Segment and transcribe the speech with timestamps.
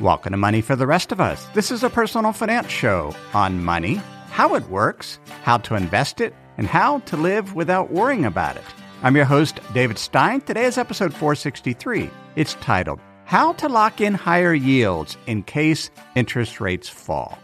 [0.00, 1.44] Welcome to Money for the Rest of Us.
[1.54, 6.32] This is a personal finance show on money, how it works, how to invest it,
[6.56, 8.62] and how to live without worrying about it.
[9.02, 10.40] I'm your host, David Stein.
[10.42, 12.10] Today is episode 463.
[12.36, 17.36] It's titled, How to Lock in Higher Yields in Case Interest Rates Fall.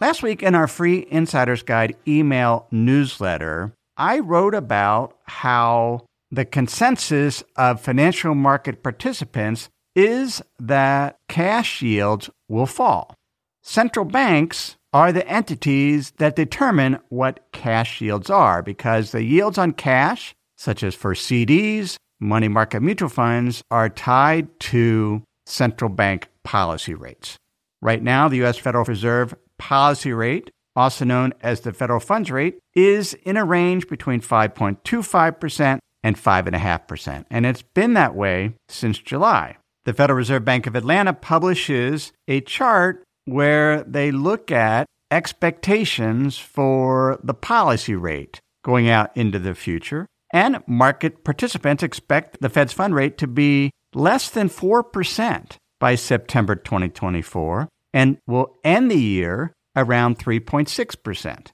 [0.00, 7.44] Last week in our free Insider's Guide email newsletter, I wrote about how the consensus
[7.56, 13.14] of financial market participants is that cash yields will fall.
[13.62, 19.72] Central banks are the entities that determine what cash yields are because the yields on
[19.72, 26.94] cash, such as for CDs, money market mutual funds, are tied to central bank policy
[26.94, 27.36] rates.
[27.82, 28.58] Right now, the U.S.
[28.58, 33.88] Federal Reserve policy rate, also known as the federal funds rate, is in a range
[33.88, 37.24] between 5.25% and 5.5%.
[37.30, 39.56] And it's been that way since July.
[39.90, 47.18] The Federal Reserve Bank of Atlanta publishes a chart where they look at expectations for
[47.24, 50.06] the policy rate going out into the future.
[50.32, 56.54] And market participants expect the Fed's fund rate to be less than 4% by September
[56.54, 61.48] 2024 and will end the year around 3.6%.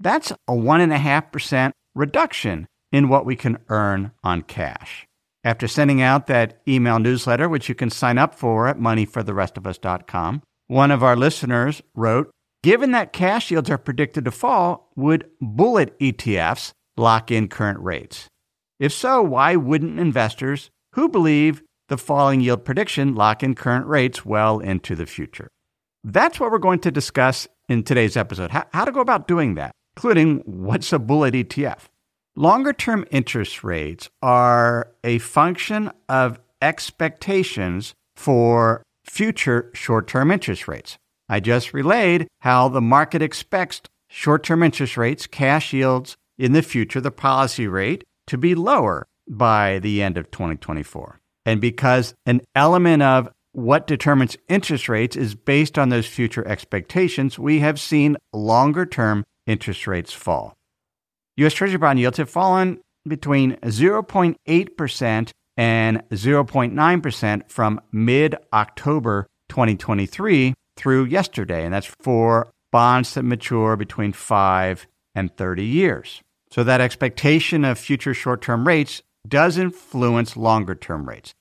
[0.00, 5.06] That's a 1.5% reduction in what we can earn on cash.
[5.44, 10.90] After sending out that email newsletter, which you can sign up for at moneyfortherestofus.com, one
[10.90, 12.30] of our listeners wrote,
[12.62, 18.28] Given that cash yields are predicted to fall, would bullet ETFs lock in current rates?
[18.78, 24.24] If so, why wouldn't investors who believe the falling yield prediction lock in current rates
[24.24, 25.48] well into the future?
[26.04, 29.54] That's what we're going to discuss in today's episode how, how to go about doing
[29.54, 31.88] that, including what's a bullet ETF.
[32.34, 40.96] Longer term interest rates are a function of expectations for future short term interest rates.
[41.28, 46.62] I just relayed how the market expects short term interest rates, cash yields in the
[46.62, 51.20] future, the policy rate, to be lower by the end of 2024.
[51.44, 57.38] And because an element of what determines interest rates is based on those future expectations,
[57.38, 60.56] we have seen longer term interest rates fall.
[61.36, 61.54] U.S.
[61.54, 71.64] Treasury bond yields have fallen between 0.8% and 0.9% from mid October 2023 through yesterday.
[71.64, 76.20] And that's for bonds that mature between 5 and 30 years.
[76.50, 81.32] So that expectation of future short term rates does influence longer term rates.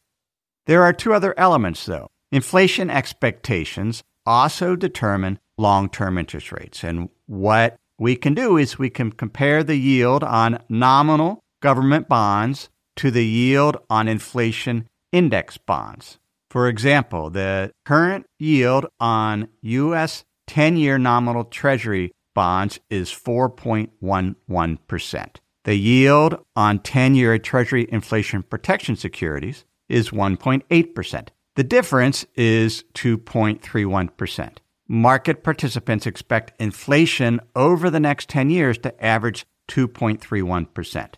[0.68, 2.08] There are two other elements, though.
[2.32, 6.84] Inflation expectations also determine long term interest rates.
[6.84, 12.68] And what we can do is we can compare the yield on nominal government bonds
[12.96, 16.18] to the yield on inflation index bonds.
[16.50, 20.24] For example, the current yield on U.S.
[20.48, 25.36] 10 year nominal Treasury bonds is 4.11%.
[25.64, 31.28] The yield on 10 year Treasury inflation protection securities is 1.8%.
[31.56, 34.58] The difference is 2.31%
[34.92, 41.14] market participants expect inflation over the next 10 years to average 2.31%.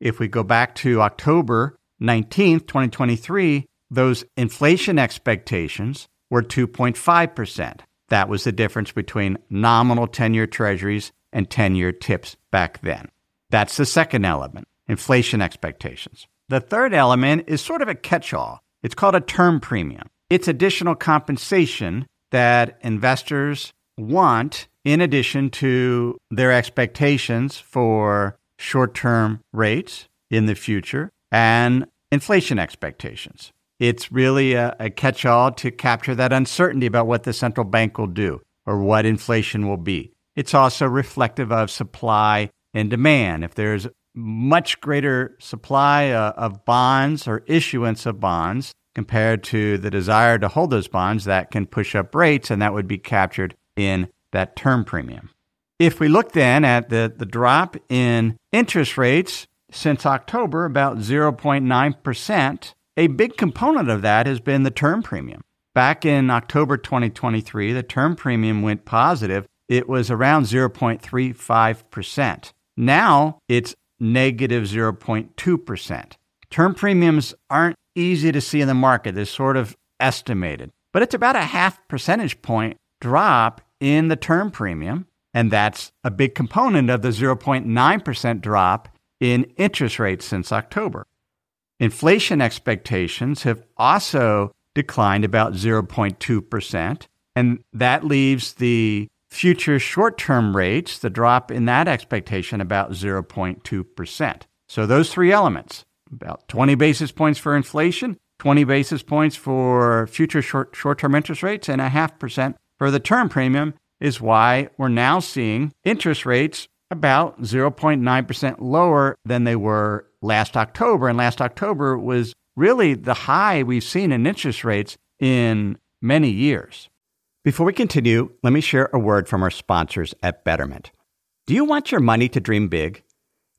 [0.00, 7.80] If we go back to October 19th, 2023, those inflation expectations were 2.5%.
[8.08, 13.10] That was the difference between nominal 10 year treasuries and 10 year tips back then.
[13.50, 16.26] That's the second element inflation expectations.
[16.48, 18.60] The third element is sort of a catch all.
[18.82, 20.08] It's called a term premium.
[20.30, 30.08] It's additional compensation that investors want in addition to their expectations for short term rates
[30.30, 33.52] in the future and inflation expectations.
[33.78, 37.98] It's really a, a catch all to capture that uncertainty about what the central bank
[37.98, 40.12] will do or what inflation will be.
[40.36, 43.44] It's also reflective of supply and demand.
[43.44, 49.90] If there's much greater supply uh, of bonds or issuance of bonds, compared to the
[49.90, 53.56] desire to hold those bonds that can push up rates, and that would be captured
[53.76, 55.30] in that term premium.
[55.78, 62.74] If we look then at the, the drop in interest rates since October, about 0.9%,
[62.96, 65.42] a big component of that has been the term premium.
[65.72, 69.46] Back in October 2023, the term premium went positive.
[69.68, 72.52] It was around 0.35%.
[72.76, 76.12] Now it's negative 0.2%.
[76.50, 79.14] Term premiums aren't easy to see in the market.
[79.14, 80.70] They're sort of estimated.
[80.92, 85.06] But it's about a half percentage point drop in the term premium.
[85.32, 88.88] And that's a big component of the 0.9% drop
[89.20, 91.06] in interest rates since October.
[91.78, 97.06] Inflation expectations have also declined about 0.2%.
[97.36, 104.42] And that leaves the future short term rates, the drop in that expectation, about 0.2%.
[104.68, 110.42] So those three elements about 20 basis points for inflation, 20 basis points for future
[110.42, 114.68] short short term interest rates, and a half percent for the term premium is why
[114.78, 121.08] we're now seeing interest rates about 0.9% lower than they were last October.
[121.08, 126.88] And last October was really the high we've seen in interest rates in many years.
[127.44, 130.90] Before we continue, let me share a word from our sponsors at Betterment.
[131.46, 133.02] Do you want your money to dream big?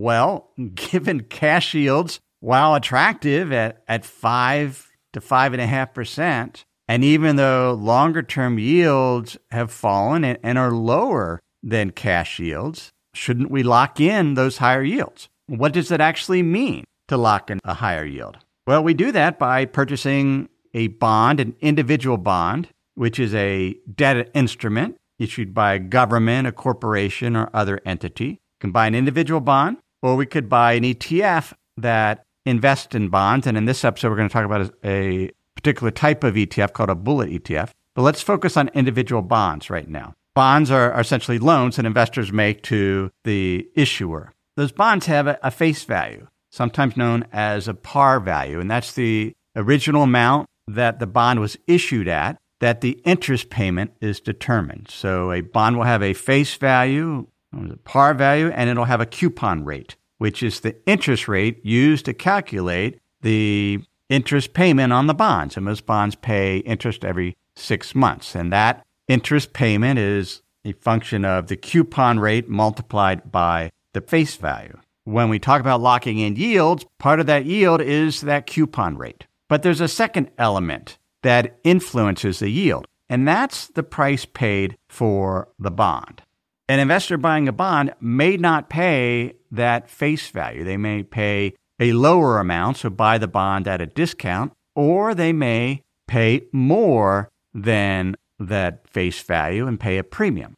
[0.00, 6.64] well, given cash yields, while attractive at, at five to five and a half percent,
[6.88, 12.92] and even though longer term yields have fallen and, and are lower than cash yields,
[13.14, 15.28] shouldn't we lock in those higher yields?
[15.46, 18.38] What does it actually mean to lock in a higher yield?
[18.66, 24.30] Well, we do that by purchasing a bond, an individual bond, which is a debt
[24.34, 28.26] instrument issued by a government, a corporation, or other entity.
[28.26, 33.08] You can buy an individual bond, or we could buy an ETF that invests in
[33.08, 33.46] bonds.
[33.46, 36.90] And in this episode, we're going to talk about a particular type of ETF called
[36.90, 37.70] a bullet ETF.
[37.94, 40.14] But let's focus on individual bonds right now.
[40.34, 44.32] Bonds are, are essentially loans that investors make to the issuer.
[44.54, 48.92] Those bonds have a, a face value, sometimes known as a par value, and that's
[48.92, 54.88] the original amount that the bond was issued at that the interest payment is determined.
[54.88, 57.26] So a bond will have a face value,
[57.84, 62.14] par value, and it'll have a coupon rate, which is the interest rate used to
[62.14, 65.56] calculate the interest payment on the bonds.
[65.56, 68.34] And most bonds pay interest every six months.
[68.34, 74.34] And that Interest payment is a function of the coupon rate multiplied by the face
[74.34, 74.76] value.
[75.04, 79.26] When we talk about locking in yields, part of that yield is that coupon rate.
[79.48, 85.48] But there's a second element that influences the yield, and that's the price paid for
[85.56, 86.22] the bond.
[86.68, 90.64] An investor buying a bond may not pay that face value.
[90.64, 95.32] They may pay a lower amount, so buy the bond at a discount, or they
[95.32, 100.54] may pay more than that face value and pay a premium.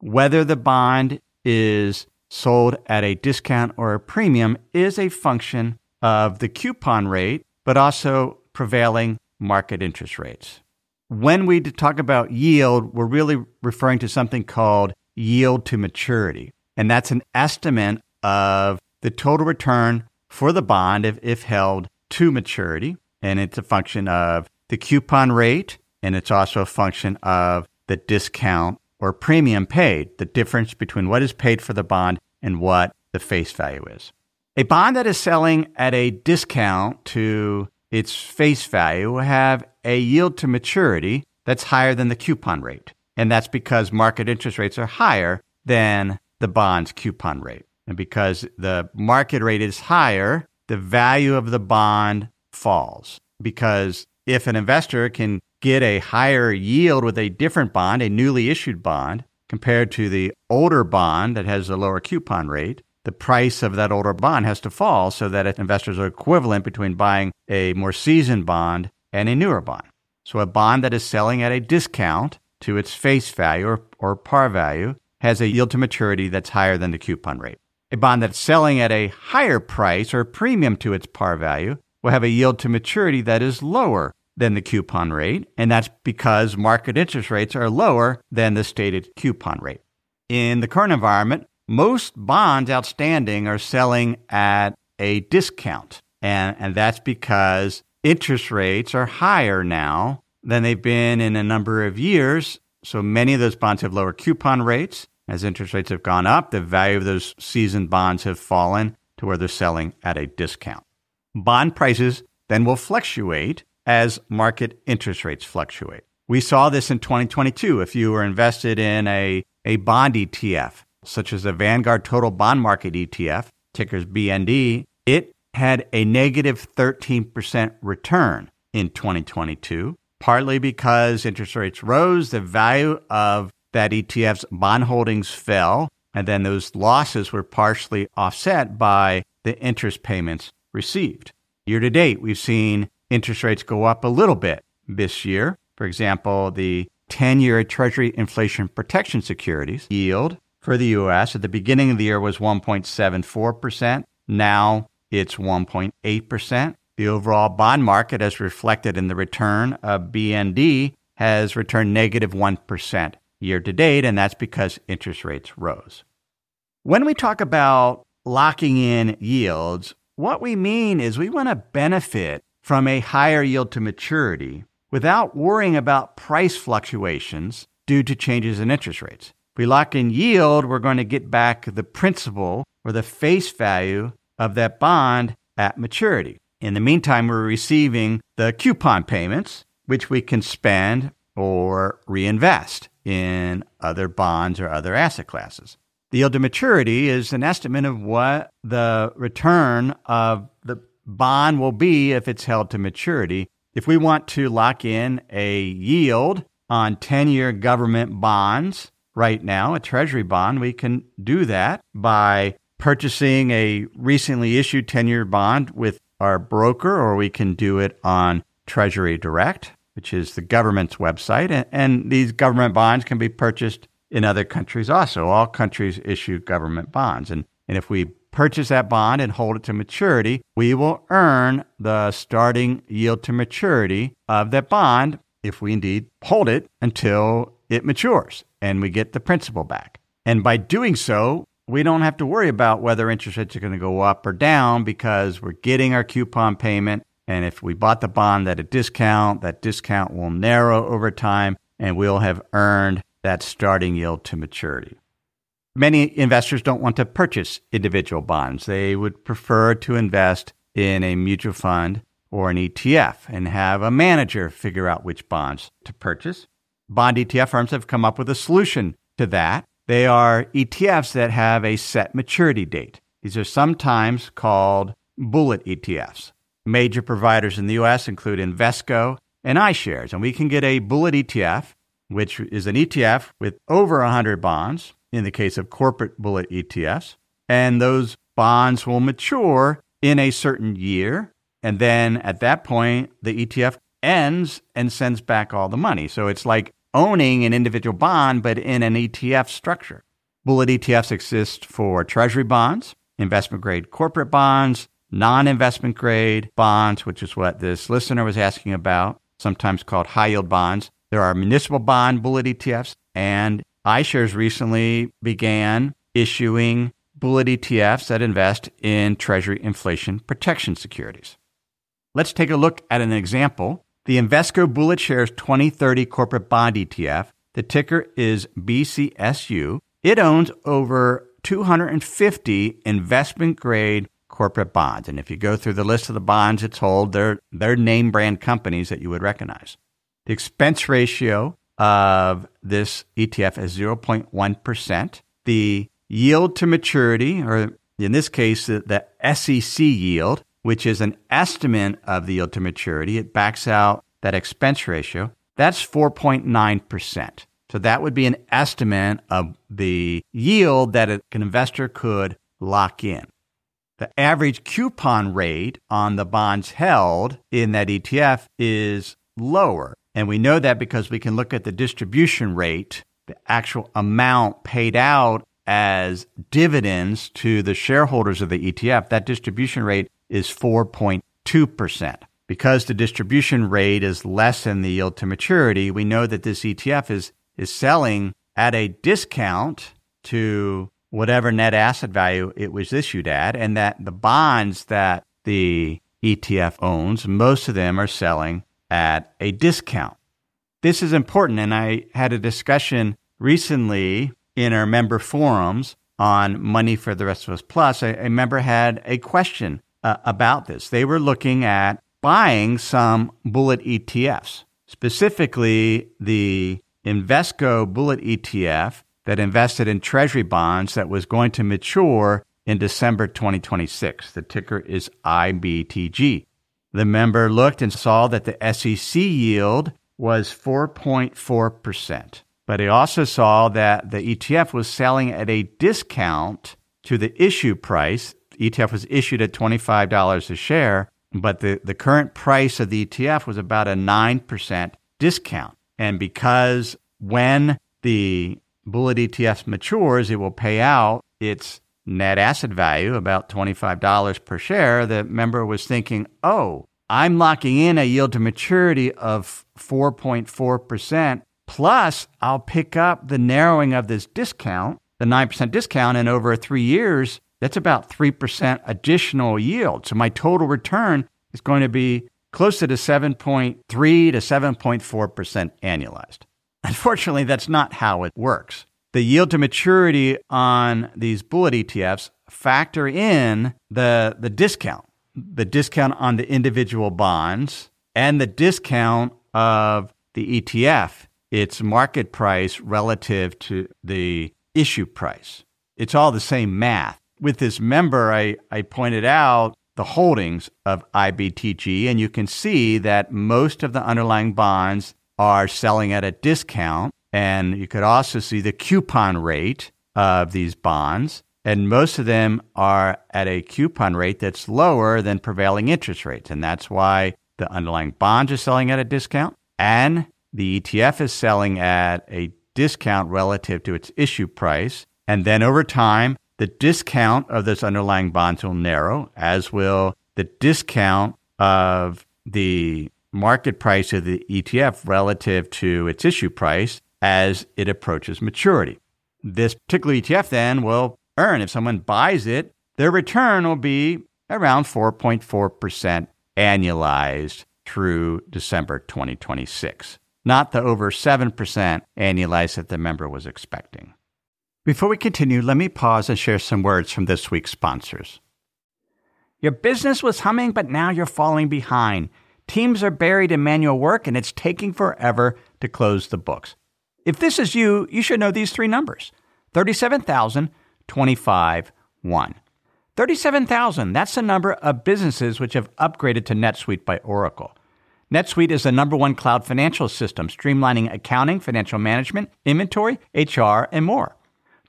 [0.00, 6.38] Whether the bond is sold at a discount or a premium is a function of
[6.38, 10.60] the coupon rate, but also prevailing market interest rates.
[11.08, 16.52] When we talk about yield, we're really referring to something called yield to maturity.
[16.76, 22.32] And that's an estimate of the total return for the bond if, if held to
[22.32, 22.96] maturity.
[23.22, 27.96] And it's a function of the coupon rate and it's also a function of the
[27.96, 32.94] discount or premium paid, the difference between what is paid for the bond and what
[33.12, 34.12] the face value is.
[34.56, 39.98] A bond that is selling at a discount to its face value will have a
[39.98, 42.92] yield to maturity that's higher than the coupon rate.
[43.16, 47.64] And that's because market interest rates are higher than the bond's coupon rate.
[47.86, 53.18] And because the market rate is higher, the value of the bond falls.
[53.40, 58.50] Because if an investor can get a higher yield with a different bond, a newly
[58.50, 63.62] issued bond, compared to the older bond that has a lower coupon rate, the price
[63.62, 67.74] of that older bond has to fall so that investors are equivalent between buying a
[67.74, 69.86] more seasoned bond and a newer bond.
[70.24, 74.16] So a bond that is selling at a discount to its face value or, or
[74.16, 77.58] par value has a yield to maturity that's higher than the coupon rate.
[77.90, 82.10] A bond that's selling at a higher price or premium to its par value will
[82.10, 86.56] have a yield to maturity that is lower than the coupon rate, and that's because
[86.56, 89.80] market interest rates are lower than the stated coupon rate.
[90.28, 96.98] In the current environment, most bonds outstanding are selling at a discount, and, and that's
[96.98, 103.02] because interest rates are higher now than they've been in a number of years, So
[103.02, 105.06] many of those bonds have lower coupon rates.
[105.26, 109.24] As interest rates have gone up, the value of those seasoned bonds have fallen to
[109.24, 110.84] where they're selling at a discount.
[111.34, 116.04] Bond prices then will fluctuate as market interest rates fluctuate.
[116.28, 117.80] We saw this in 2022.
[117.80, 122.60] If you were invested in a, a bond ETF, such as the Vanguard Total Bond
[122.60, 131.54] Market ETF, tickers BND, it had a negative 13% return in 2022, partly because interest
[131.54, 137.42] rates rose, the value of that ETF's bond holdings fell, and then those losses were
[137.42, 141.30] partially offset by the interest payments received.
[141.66, 145.58] Year to date, we've seen interest rates go up a little bit this year.
[145.76, 151.50] For example, the 10 year Treasury inflation protection securities yield for the US at the
[151.50, 154.04] beginning of the year was 1.74%.
[154.26, 156.74] Now it's 1.8%.
[156.96, 162.58] The overall bond market, as reflected in the return of BND, has returned negative 1
[163.40, 166.04] year to date, and that's because interest rates rose.
[166.82, 172.42] When we talk about locking in yields, what we mean is we want to benefit
[172.62, 178.70] from a higher yield to maturity without worrying about price fluctuations due to changes in
[178.70, 179.32] interest rates.
[179.54, 183.50] If we lock in yield, we're going to get back the principal or the face
[183.50, 186.38] value of that bond at maturity.
[186.64, 193.64] In the meantime, we're receiving the coupon payments, which we can spend or reinvest in
[193.80, 195.76] other bonds or other asset classes.
[196.10, 201.72] The yield to maturity is an estimate of what the return of the bond will
[201.72, 203.46] be if it's held to maturity.
[203.74, 209.74] If we want to lock in a yield on 10 year government bonds right now,
[209.74, 215.70] a treasury bond, we can do that by purchasing a recently issued 10 year bond
[215.70, 220.96] with our broker, or we can do it on Treasury Direct which is the government's
[220.96, 221.50] website.
[221.50, 225.28] And, and, these government bonds can be purchased in other countries also.
[225.28, 227.30] All countries issue government bonds.
[227.30, 231.64] And, and if we purchase that bond and hold it to maturity, we will earn
[231.78, 237.84] the starting yield to maturity of that bond if we indeed hold it until it
[237.84, 240.00] matures and we get the principal back.
[240.26, 243.72] And by doing so, we don't have to worry about whether interest rates are going
[243.72, 248.00] to go up or down because we're getting our coupon payment and if we bought
[248.00, 253.02] the bond at a discount, that discount will narrow over time and we'll have earned
[253.22, 254.98] that starting yield to maturity.
[255.74, 258.66] Many investors don't want to purchase individual bonds.
[258.66, 263.90] They would prefer to invest in a mutual fund or an ETF and have a
[263.90, 266.46] manager figure out which bonds to purchase.
[266.88, 269.64] Bond ETF firms have come up with a solution to that.
[269.86, 273.00] They are ETFs that have a set maturity date.
[273.22, 276.32] These are sometimes called bullet ETFs.
[276.66, 281.14] Major providers in the US include Invesco and iShares, and we can get a bullet
[281.14, 281.72] ETF,
[282.08, 287.16] which is an ETF with over 100 bonds in the case of corporate bullet ETFs,
[287.48, 293.46] and those bonds will mature in a certain year, and then at that point the
[293.46, 296.08] ETF ends and sends back all the money.
[296.08, 300.04] So it's like owning an individual bond but in an ETF structure.
[300.44, 307.22] Bullet ETFs exist for treasury bonds, investment grade corporate bonds, non investment grade bonds, which
[307.22, 310.90] is what this listener was asking about, sometimes called high yield bonds.
[311.10, 318.68] There are municipal bond bullet ETFs, and iShares recently began issuing bullet ETFs that invest
[318.82, 321.36] in Treasury inflation protection securities.
[322.14, 323.83] Let's take a look at an example.
[324.06, 329.80] The Invesco BulletShares 2030 Corporate Bond ETF, the ticker is BCSU.
[330.02, 335.08] It owns over 250 investment grade corporate bonds.
[335.08, 338.10] And if you go through the list of the bonds it's hold, they're, they're name
[338.10, 339.78] brand companies that you would recognize.
[340.26, 345.20] The expense ratio of this ETF is 0.1%.
[345.46, 351.14] The yield to maturity, or in this case, the, the SEC yield, which is an
[351.28, 355.30] estimate of the yield to maturity, it backs out that expense ratio.
[355.56, 357.44] That's 4.9%.
[357.70, 363.26] So that would be an estimate of the yield that an investor could lock in.
[363.98, 369.94] The average coupon rate on the bonds held in that ETF is lower.
[370.14, 374.64] And we know that because we can look at the distribution rate, the actual amount
[374.64, 379.08] paid out as dividends to the shareholders of the ETF.
[379.08, 382.16] That distribution rate is 4.2%.
[382.46, 386.60] Because the distribution rate is less than the yield to maturity, we know that this
[386.60, 393.28] ETF is, is selling at a discount to whatever net asset value it was issued
[393.28, 399.34] at, and that the bonds that the ETF owns, most of them are selling at
[399.40, 400.16] a discount.
[400.82, 401.60] This is important.
[401.60, 407.48] And I had a discussion recently in our member forums on Money for the Rest
[407.48, 408.02] of Us Plus.
[408.02, 410.88] A, a member had a question uh, about this.
[410.88, 419.88] They were looking at buying some bullet ETFs, specifically the Invesco bullet ETF that invested
[419.88, 424.32] in treasury bonds that was going to mature in December 2026.
[424.32, 426.46] The ticker is IBTG.
[426.92, 432.42] The member looked and saw that the SEC yield was 4.4%.
[432.66, 437.74] But he also saw that the ETF was selling at a discount to the issue
[437.74, 438.34] price.
[438.58, 443.06] The ETF was issued at $25 a share, but the, the current price of the
[443.06, 445.76] ETF was about a 9% discount.
[445.98, 453.14] And because when the Bullet ETF matures, it will pay out its net asset value,
[453.14, 455.06] about $25 per share.
[455.06, 462.28] The member was thinking, oh, I'm locking in a yield to maturity of 4.4%, plus
[462.40, 467.40] I'll pick up the narrowing of this discount, the 9% discount, and over three years,
[467.64, 470.04] that's about 3% additional yield.
[470.04, 476.40] So my total return is going to be closer to 7.3 to 7.4% annualized.
[476.84, 478.84] Unfortunately, that's not how it works.
[479.14, 486.16] The yield to maturity on these bullet ETFs factor in the, the discount, the discount
[486.18, 493.88] on the individual bonds and the discount of the ETF, its market price relative to
[494.04, 495.64] the issue price.
[495.96, 497.18] It's all the same math.
[497.44, 502.96] With this member, I, I pointed out the holdings of IBTG, and you can see
[502.96, 507.12] that most of the underlying bonds are selling at a discount.
[507.34, 511.42] And you could also see the coupon rate of these bonds.
[511.66, 516.50] And most of them are at a coupon rate that's lower than prevailing interest rates.
[516.50, 521.32] And that's why the underlying bonds are selling at a discount and the ETF is
[521.34, 525.04] selling at a discount relative to its issue price.
[525.28, 530.44] And then over time, the discount of those underlying bonds will narrow, as will the
[530.44, 537.88] discount of the market price of the ETF relative to its issue price as it
[537.88, 538.98] approaches maturity.
[539.42, 544.84] This particular ETF then will earn, if someone buys it, their return will be around
[544.84, 554.14] 4.4% annualized through December 2026, not the over 7% annualized that the member was expecting.
[554.84, 558.40] Before we continue, let me pause and share some words from this week's sponsors.
[559.58, 562.28] Your business was humming, but now you're falling behind.
[562.68, 566.76] Teams are buried in manual work and it's taking forever to close the books.
[567.24, 569.32] If this is you, you should know these three numbers
[569.72, 570.68] 37,000,
[571.08, 572.54] 25, 1.
[573.16, 577.74] 37,000, that's the number of businesses which have upgraded to NetSuite by Oracle.
[578.30, 584.04] NetSuite is the number one cloud financial system, streamlining accounting, financial management, inventory, HR, and
[584.04, 584.36] more.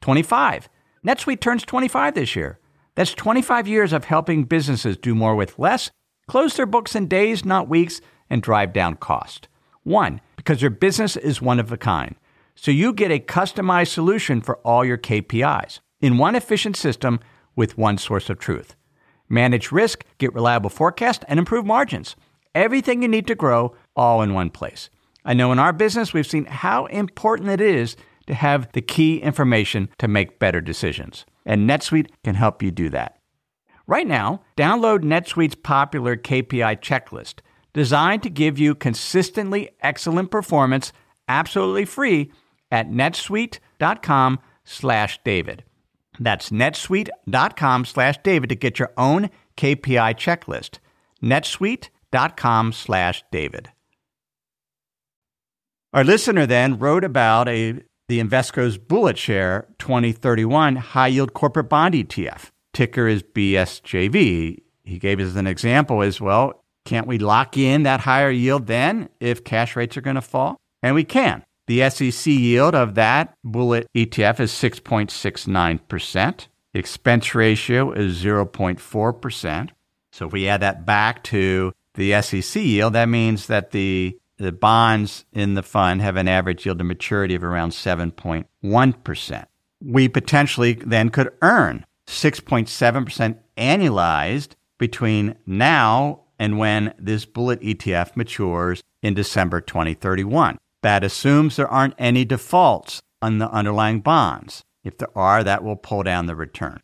[0.01, 0.69] 25.
[1.05, 2.59] NetSuite turns 25 this year.
[2.95, 5.91] That's 25 years of helping businesses do more with less
[6.27, 9.47] Close their books in days, not weeks, and drive down cost.
[9.83, 12.15] One, because your business is one of a kind.
[12.55, 17.19] So you get a customized solution for all your KPIs in one efficient system
[17.55, 18.75] with one source of truth.
[19.29, 22.15] Manage risk, get reliable forecast, and improve margins.
[22.55, 24.89] Everything you need to grow all in one place.
[25.23, 27.95] I know in our business we've seen how important it is
[28.27, 31.25] to have the key information to make better decisions.
[31.45, 33.19] And NetSuite can help you do that.
[33.87, 37.41] Right now, download NetSuite's popular KPI checklist,
[37.73, 40.91] designed to give you consistently excellent performance
[41.27, 42.31] absolutely free
[42.71, 45.63] at netsuite.com slash David.
[46.19, 50.79] That's netsuite.com slash David to get your own KPI checklist.
[51.21, 53.69] netsuite.com slash David.
[55.93, 61.93] Our listener then wrote about a the Invesco's Bullet Share 2031 high yield corporate bond
[61.93, 64.61] ETF ticker is BSJV.
[64.83, 66.63] He gave us an example as well.
[66.83, 70.57] Can't we lock in that higher yield then if cash rates are going to fall?
[70.83, 71.43] And we can.
[71.65, 76.47] The SEC yield of that bullet ETF is 6.69%.
[76.75, 79.69] Expense ratio is 0.4%.
[80.11, 84.51] So if we add that back to the SEC yield, that means that the, the
[84.51, 89.45] bonds in the fund have an average yield to maturity of around 7.1%.
[89.81, 98.83] We potentially then could earn 6.7% annualized between now and when this bullet ETF matures
[99.01, 100.57] in December 2031.
[100.81, 104.63] That assumes there aren't any defaults on the underlying bonds.
[104.83, 106.81] If there are, that will pull down the return.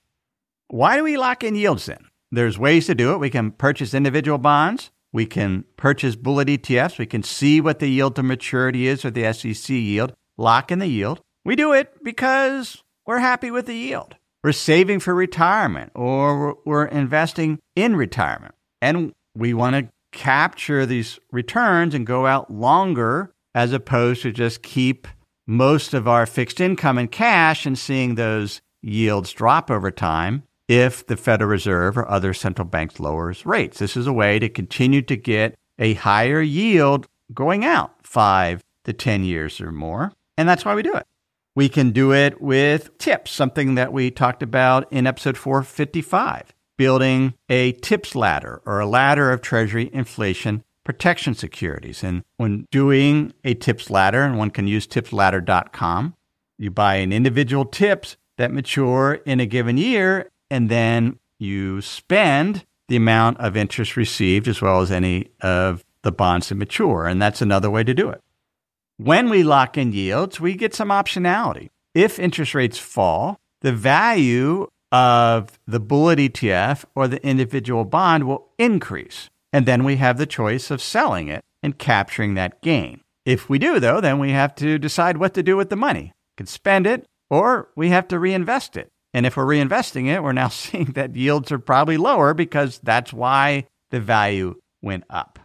[0.69, 2.07] Why do we lock in yields then?
[2.31, 3.19] There's ways to do it.
[3.19, 4.89] We can purchase individual bonds.
[5.13, 6.97] We can purchase bullet ETFs.
[6.97, 10.79] We can see what the yield to maturity is or the SEC yield, lock in
[10.79, 11.21] the yield.
[11.43, 14.15] We do it because we're happy with the yield.
[14.43, 18.55] We're saving for retirement or we're investing in retirement.
[18.81, 24.63] And we want to capture these returns and go out longer as opposed to just
[24.63, 25.07] keep
[25.45, 31.05] most of our fixed income in cash and seeing those yields drop over time if
[31.05, 33.79] the Federal Reserve or other central banks lowers rates.
[33.79, 38.93] This is a way to continue to get a higher yield going out five to
[38.93, 40.13] 10 years or more.
[40.37, 41.05] And that's why we do it.
[41.55, 47.33] We can do it with tips, something that we talked about in episode 455, building
[47.49, 52.03] a tips ladder or a ladder of Treasury inflation protection securities.
[52.03, 56.15] And when doing a tips ladder, and one can use tipsladder.com,
[56.57, 62.65] you buy an individual tips that mature in a given year, and then you spend
[62.89, 67.07] the amount of interest received as well as any of the bonds that mature.
[67.07, 68.21] And that's another way to do it.
[68.97, 71.69] When we lock in yields, we get some optionality.
[71.95, 78.49] If interest rates fall, the value of the bullet ETF or the individual bond will
[78.59, 79.29] increase.
[79.53, 83.01] And then we have the choice of selling it and capturing that gain.
[83.25, 86.11] If we do, though, then we have to decide what to do with the money.
[86.33, 88.90] We can spend it or we have to reinvest it.
[89.13, 93.13] And if we're reinvesting it, we're now seeing that yields are probably lower because that's
[93.13, 95.39] why the value went up.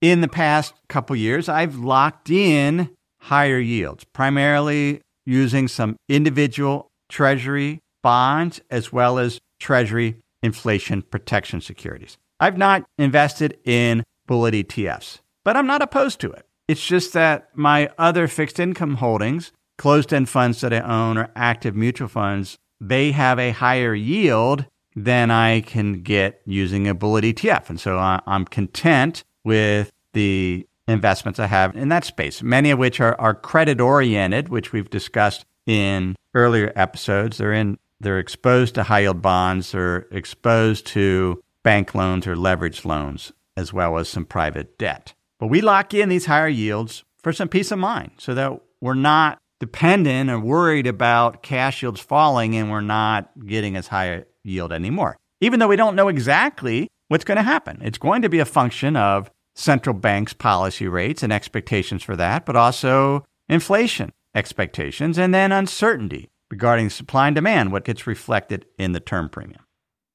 [0.00, 7.80] In the past couple years, I've locked in higher yields, primarily using some individual treasury
[8.02, 12.16] bonds as well as treasury inflation protection securities.
[12.38, 16.46] I've not invested in bullet ETFs, but I'm not opposed to it.
[16.66, 21.30] It's just that my other fixed income holdings, closed end funds that I own, or
[21.36, 24.66] active mutual funds, they have a higher yield
[24.96, 27.70] than I can get using a bullet ETF.
[27.70, 33.00] And so I'm content with the investments I have in that space, many of which
[33.00, 37.38] are, are credit oriented, which we've discussed in earlier episodes.
[37.38, 42.86] They're in they're exposed to high yield bonds, they're exposed to bank loans or leverage
[42.86, 45.12] loans, as well as some private debt.
[45.38, 48.94] But we lock in these higher yields for some peace of mind so that we're
[48.94, 54.22] not dependent or worried about cash yields falling and we're not getting as high a
[54.42, 55.16] yield anymore.
[55.40, 58.44] Even though we don't know exactly what's going to happen, it's going to be a
[58.44, 65.34] function of central banks' policy rates and expectations for that, but also inflation expectations and
[65.34, 69.64] then uncertainty regarding supply and demand, what gets reflected in the term premium.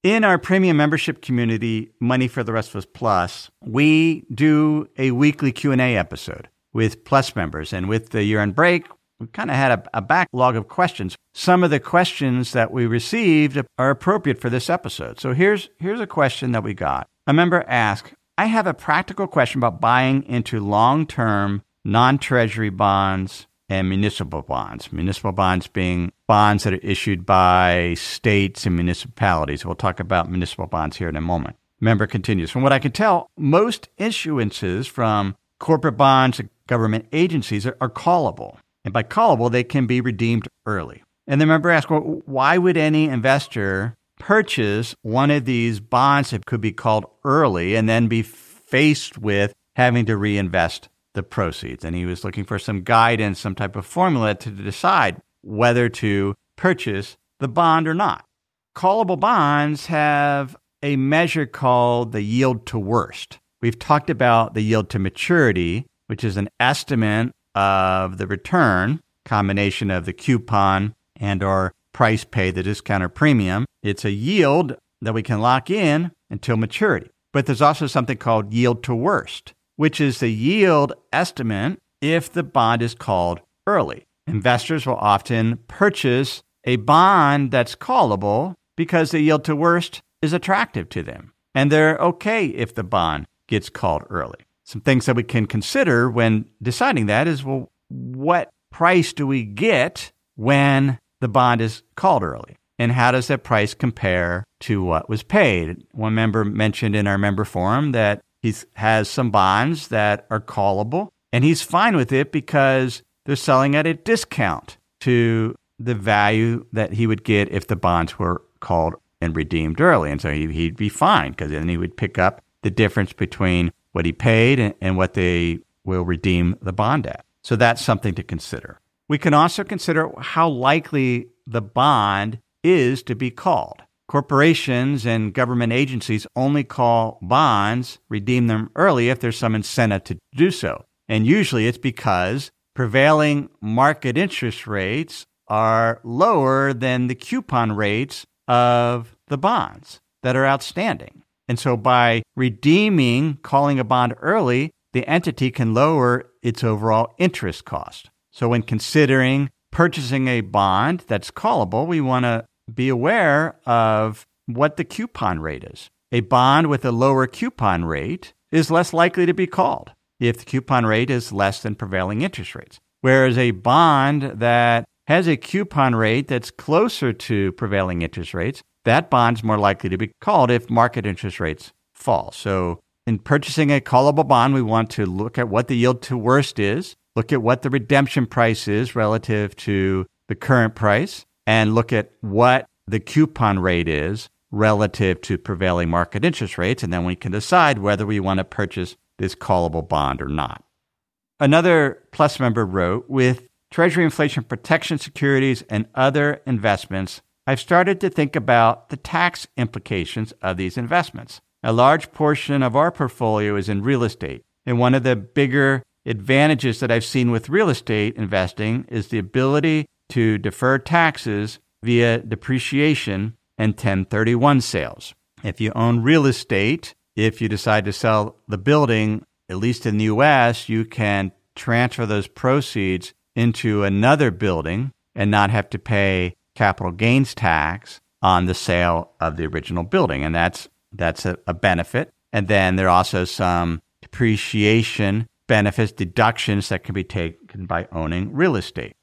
[0.04, 5.12] In our premium membership community, Money for the Rest of Us Plus, we do a
[5.12, 7.74] weekly Q&A episode with Plus members.
[7.74, 8.86] And with the year-end break,
[9.20, 11.16] we kind of had a, a, backlog of questions.
[11.34, 15.20] Some of the questions that we received are appropriate for this episode.
[15.20, 17.08] So here's, here's a question that we got.
[17.28, 23.90] A member asked, I have a practical question about buying into long-term non-treasury bonds and
[23.90, 24.92] municipal bonds.
[24.92, 29.66] Municipal bonds being bonds that are issued by states and municipalities.
[29.66, 31.56] We'll talk about municipal bonds here in a moment.
[31.80, 37.78] Member continues From what I can tell, most issuances from corporate bonds government agencies are,
[37.80, 38.58] are callable.
[38.86, 41.04] And by callable, they can be redeemed early.
[41.28, 46.46] And the member asked, well, why would any investor purchase one of these bonds that
[46.46, 51.84] could be called early and then be faced with having to reinvest the proceeds.
[51.84, 56.36] And he was looking for some guidance, some type of formula to decide whether to
[56.56, 58.26] purchase the bond or not.
[58.76, 63.40] Callable bonds have a measure called the yield to worst.
[63.62, 69.90] We've talked about the yield to maturity, which is an estimate of the return, combination
[69.90, 73.66] of the coupon and or price pay, the discount or premium.
[73.82, 77.10] It's a yield that we can lock in until maturity.
[77.34, 82.44] But there's also something called yield to worst which is the yield estimate if the
[82.44, 84.06] bond is called early.
[84.28, 90.90] Investors will often purchase a bond that's callable because the yield to worst is attractive
[90.90, 91.34] to them.
[91.54, 94.45] And they're okay if the bond gets called early.
[94.66, 99.44] Some things that we can consider when deciding that is well, what price do we
[99.44, 102.58] get when the bond is called early?
[102.78, 105.86] And how does that price compare to what was paid?
[105.94, 111.10] One member mentioned in our member forum that he has some bonds that are callable,
[111.32, 116.94] and he's fine with it because they're selling at a discount to the value that
[116.94, 120.12] he would get if the bonds were called and redeemed early.
[120.12, 124.06] And so he'd be fine because then he would pick up the difference between what
[124.06, 127.24] he paid and what they will redeem the bond at.
[127.46, 128.82] So that's something to consider.
[129.08, 133.84] We can also consider how likely the bond is to be called.
[134.08, 140.18] corporations and government agencies only call bonds, redeem them early if there's some incentive to
[140.36, 140.86] do so.
[141.08, 149.16] And usually it's because prevailing market interest rates are lower than the coupon rates of
[149.28, 151.24] the bonds that are outstanding.
[151.48, 157.66] And so by redeeming, calling a bond early, the entity can lower its overall interest
[157.66, 158.10] cost.
[158.32, 164.78] So when considering purchasing a bond that's callable, we want to be aware of what
[164.78, 165.90] the coupon rate is.
[166.12, 170.46] A bond with a lower coupon rate is less likely to be called if the
[170.46, 172.80] coupon rate is less than prevailing interest rates.
[173.02, 179.10] Whereas a bond that has a coupon rate that's closer to prevailing interest rates, that
[179.10, 182.32] bond's more likely to be called if market interest rates fall.
[182.32, 186.18] So in purchasing a callable bond, we want to look at what the yield to
[186.18, 191.76] worst is, look at what the redemption price is relative to the current price, and
[191.76, 196.82] look at what the coupon rate is relative to prevailing market interest rates.
[196.82, 200.64] And then we can decide whether we want to purchase this callable bond or not.
[201.40, 208.10] Another Plus member wrote with Treasury inflation protection securities and other investments, I've started to
[208.10, 211.42] think about the tax implications of these investments.
[211.62, 215.84] A large portion of our portfolio is in real estate, and one of the bigger
[216.08, 222.20] advantages that I've seen with real estate investing is the ability to defer taxes via
[222.20, 225.14] depreciation and 1031 sales.
[225.44, 229.98] If you own real estate, if you decide to sell the building, at least in
[229.98, 236.36] the US, you can transfer those proceeds into another building and not have to pay
[236.56, 240.24] capital gains tax on the sale of the original building.
[240.24, 242.12] And that's, that's a, a benefit.
[242.34, 248.34] And then there are also some depreciation benefits, deductions that can be taken by owning
[248.34, 248.96] real estate.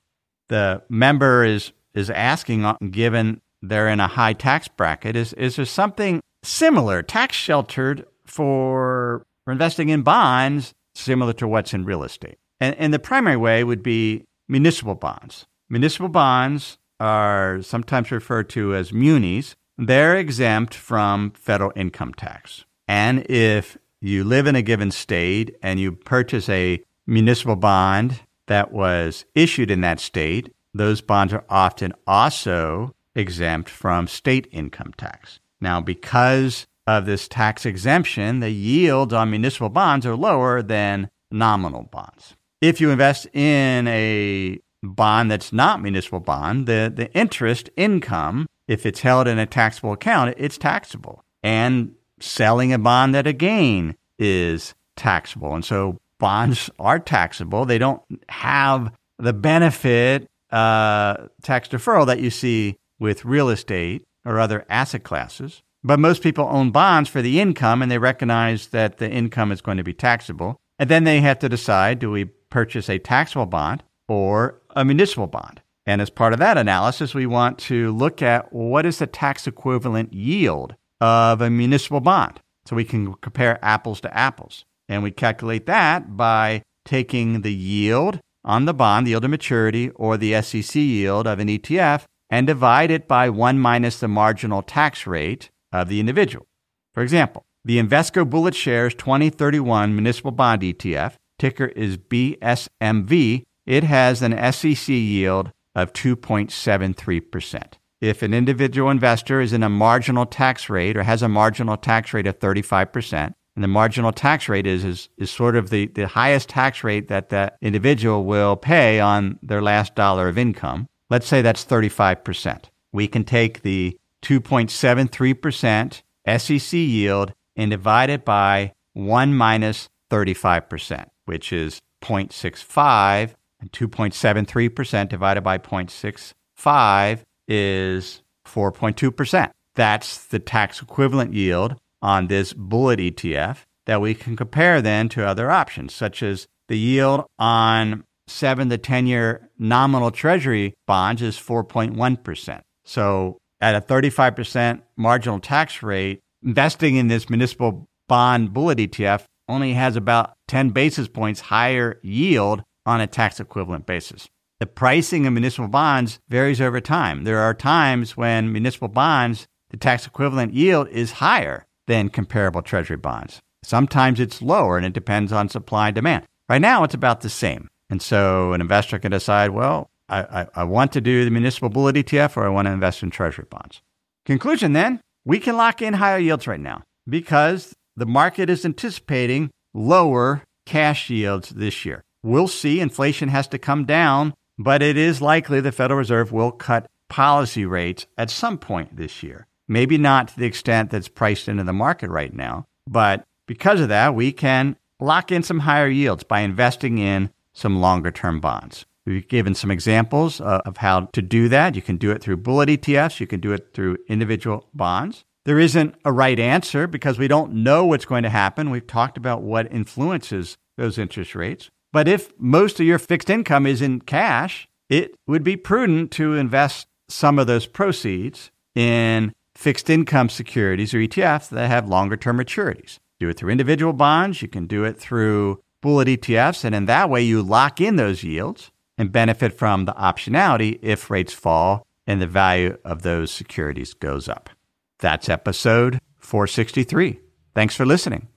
[0.49, 5.57] The member is, is asking, uh, given they're in a high tax bracket, is, is
[5.57, 12.03] there something similar, tax sheltered for, for investing in bonds, similar to what's in real
[12.03, 12.39] estate?
[12.61, 15.47] And, and the primary way would be municipal bonds.
[15.71, 19.57] Municipal bonds are sometimes referred to as munis.
[19.77, 22.65] They're exempt from federal income tax.
[22.87, 28.71] And if you live in a given state and you purchase a municipal bond that
[28.71, 35.41] was issued in that state, those bonds are often also exempt from state income tax.
[35.61, 41.85] Now, because of this tax exemption, the yields on municipal bonds are lower than nominal
[41.85, 42.37] bonds.
[42.61, 48.87] If you invest in a bond that's not municipal bond, the, the interest income, if
[48.87, 51.23] it's held in a taxable account, it's taxable.
[51.43, 55.55] And selling a bond at a gain is taxable.
[55.55, 57.65] And so bonds are taxable.
[57.65, 64.39] They don't have the benefit, uh, tax deferral that you see with real estate or
[64.39, 65.63] other asset classes.
[65.85, 69.61] But most people own bonds for the income and they recognize that the income is
[69.61, 70.61] going to be taxable.
[70.79, 75.27] And then they have to decide do we purchase a taxable bond or a municipal
[75.27, 75.61] bond.
[75.87, 79.47] And as part of that analysis, we want to look at what is the tax
[79.47, 84.65] equivalent yield of a municipal bond so we can compare apples to apples.
[84.89, 89.91] And we calculate that by taking the yield on the bond, the yield to maturity,
[89.91, 94.63] or the SEC yield of an ETF, and divide it by 1 minus the marginal
[94.63, 96.47] tax rate of the individual.
[96.95, 104.53] For example, the Invesco BulletShares 2031 Municipal Bond ETF ticker is BSMV, it has an
[104.53, 107.73] SEC yield of 2.73%.
[108.01, 112.13] If an individual investor is in a marginal tax rate or has a marginal tax
[112.13, 116.09] rate of 35%, and the marginal tax rate is, is, is sort of the, the
[116.09, 120.89] highest tax rate that that individual will pay on their last dollar of income.
[121.11, 122.65] Let's say that's 35%.
[122.93, 126.03] We can take the 2.73%
[126.39, 135.43] SEC yield and divide it by 1 minus 35% which is 0.65, and 2.73% divided
[135.43, 139.51] by 0.65 is 4.2%.
[139.75, 145.27] That's the tax equivalent yield on this bullet ETF that we can compare then to
[145.27, 151.37] other options, such as the yield on seven to 10 year nominal treasury bonds is
[151.37, 152.61] 4.1%.
[152.85, 159.75] So at a 35% marginal tax rate, investing in this municipal bond bullet ETF only
[159.75, 164.29] has about 10 basis points higher yield on a tax equivalent basis.
[164.61, 167.25] The pricing of municipal bonds varies over time.
[167.25, 172.97] There are times when municipal bonds, the tax equivalent yield is higher than comparable treasury
[172.97, 173.41] bonds.
[173.65, 176.27] Sometimes it's lower and it depends on supply and demand.
[176.49, 177.69] Right now, it's about the same.
[177.91, 181.69] And so an investor can decide, well, I, I, I want to do the municipal
[181.69, 183.83] bullet ETF or I want to invest in treasury bonds.
[184.25, 189.51] Conclusion then, we can lock in higher yields right now because the market is anticipating
[189.75, 192.05] lower cash yields this year.
[192.23, 196.53] We'll see inflation has to come down, but it is likely the Federal Reserve will
[196.53, 199.47] cut policy rates at some point this year.
[199.69, 203.89] Maybe not to the extent that's priced into the market right now, but because of
[203.89, 208.87] that, we can lock in some higher yields by investing in some longer term bonds.
[209.05, 211.75] We've given some examples uh, of how to do that.
[211.75, 215.25] You can do it through bullet ETFs, you can do it through individual bonds.
[215.45, 218.71] There isn't a right answer because we don't know what's going to happen.
[218.71, 221.69] We've talked about what influences those interest rates.
[221.93, 226.35] But if most of your fixed income is in cash, it would be prudent to
[226.35, 232.39] invest some of those proceeds in fixed income securities or ETFs that have longer term
[232.39, 232.99] maturities.
[233.21, 237.11] Do it through individual bonds, you can do it through bullet ETFs, and in that
[237.11, 242.21] way you lock in those yields and benefit from the optionality if rates fall and
[242.21, 244.51] the value of those securities goes up.
[244.99, 247.21] That's episode 463.
[247.55, 248.29] Thanks for listening.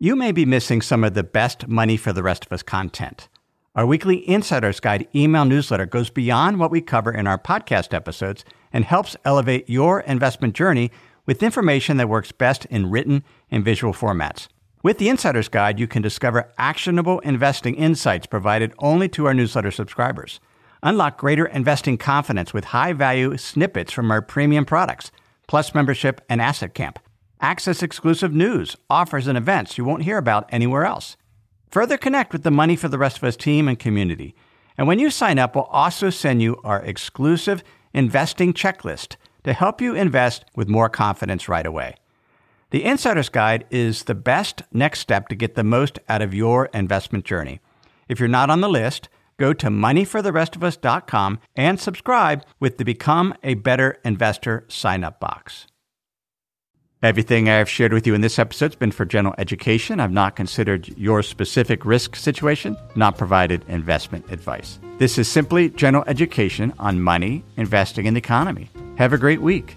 [0.00, 3.28] You may be missing some of the best money for the rest of us content.
[3.76, 8.44] Our weekly Insider's Guide email newsletter goes beyond what we cover in our podcast episodes
[8.72, 10.90] and helps elevate your investment journey
[11.26, 14.48] with information that works best in written and visual formats.
[14.82, 19.70] With the Insider's Guide, you can discover actionable investing insights provided only to our newsletter
[19.70, 20.40] subscribers.
[20.82, 25.12] Unlock greater investing confidence with high value snippets from our premium products,
[25.46, 26.98] plus membership and asset camp.
[27.44, 31.18] Access exclusive news, offers, and events you won't hear about anywhere else.
[31.70, 34.34] Further connect with the Money for the Rest of Us team and community.
[34.78, 39.82] And when you sign up, we'll also send you our exclusive investing checklist to help
[39.82, 41.96] you invest with more confidence right away.
[42.70, 46.70] The Insider's Guide is the best next step to get the most out of your
[46.72, 47.60] investment journey.
[48.08, 53.52] If you're not on the list, go to moneyfortherestofus.com and subscribe with the Become a
[53.52, 55.66] Better Investor sign up box.
[57.04, 60.00] Everything I have shared with you in this episode has been for general education.
[60.00, 64.78] I've not considered your specific risk situation, not provided investment advice.
[64.96, 68.70] This is simply general education on money, investing, and the economy.
[68.96, 69.76] Have a great week.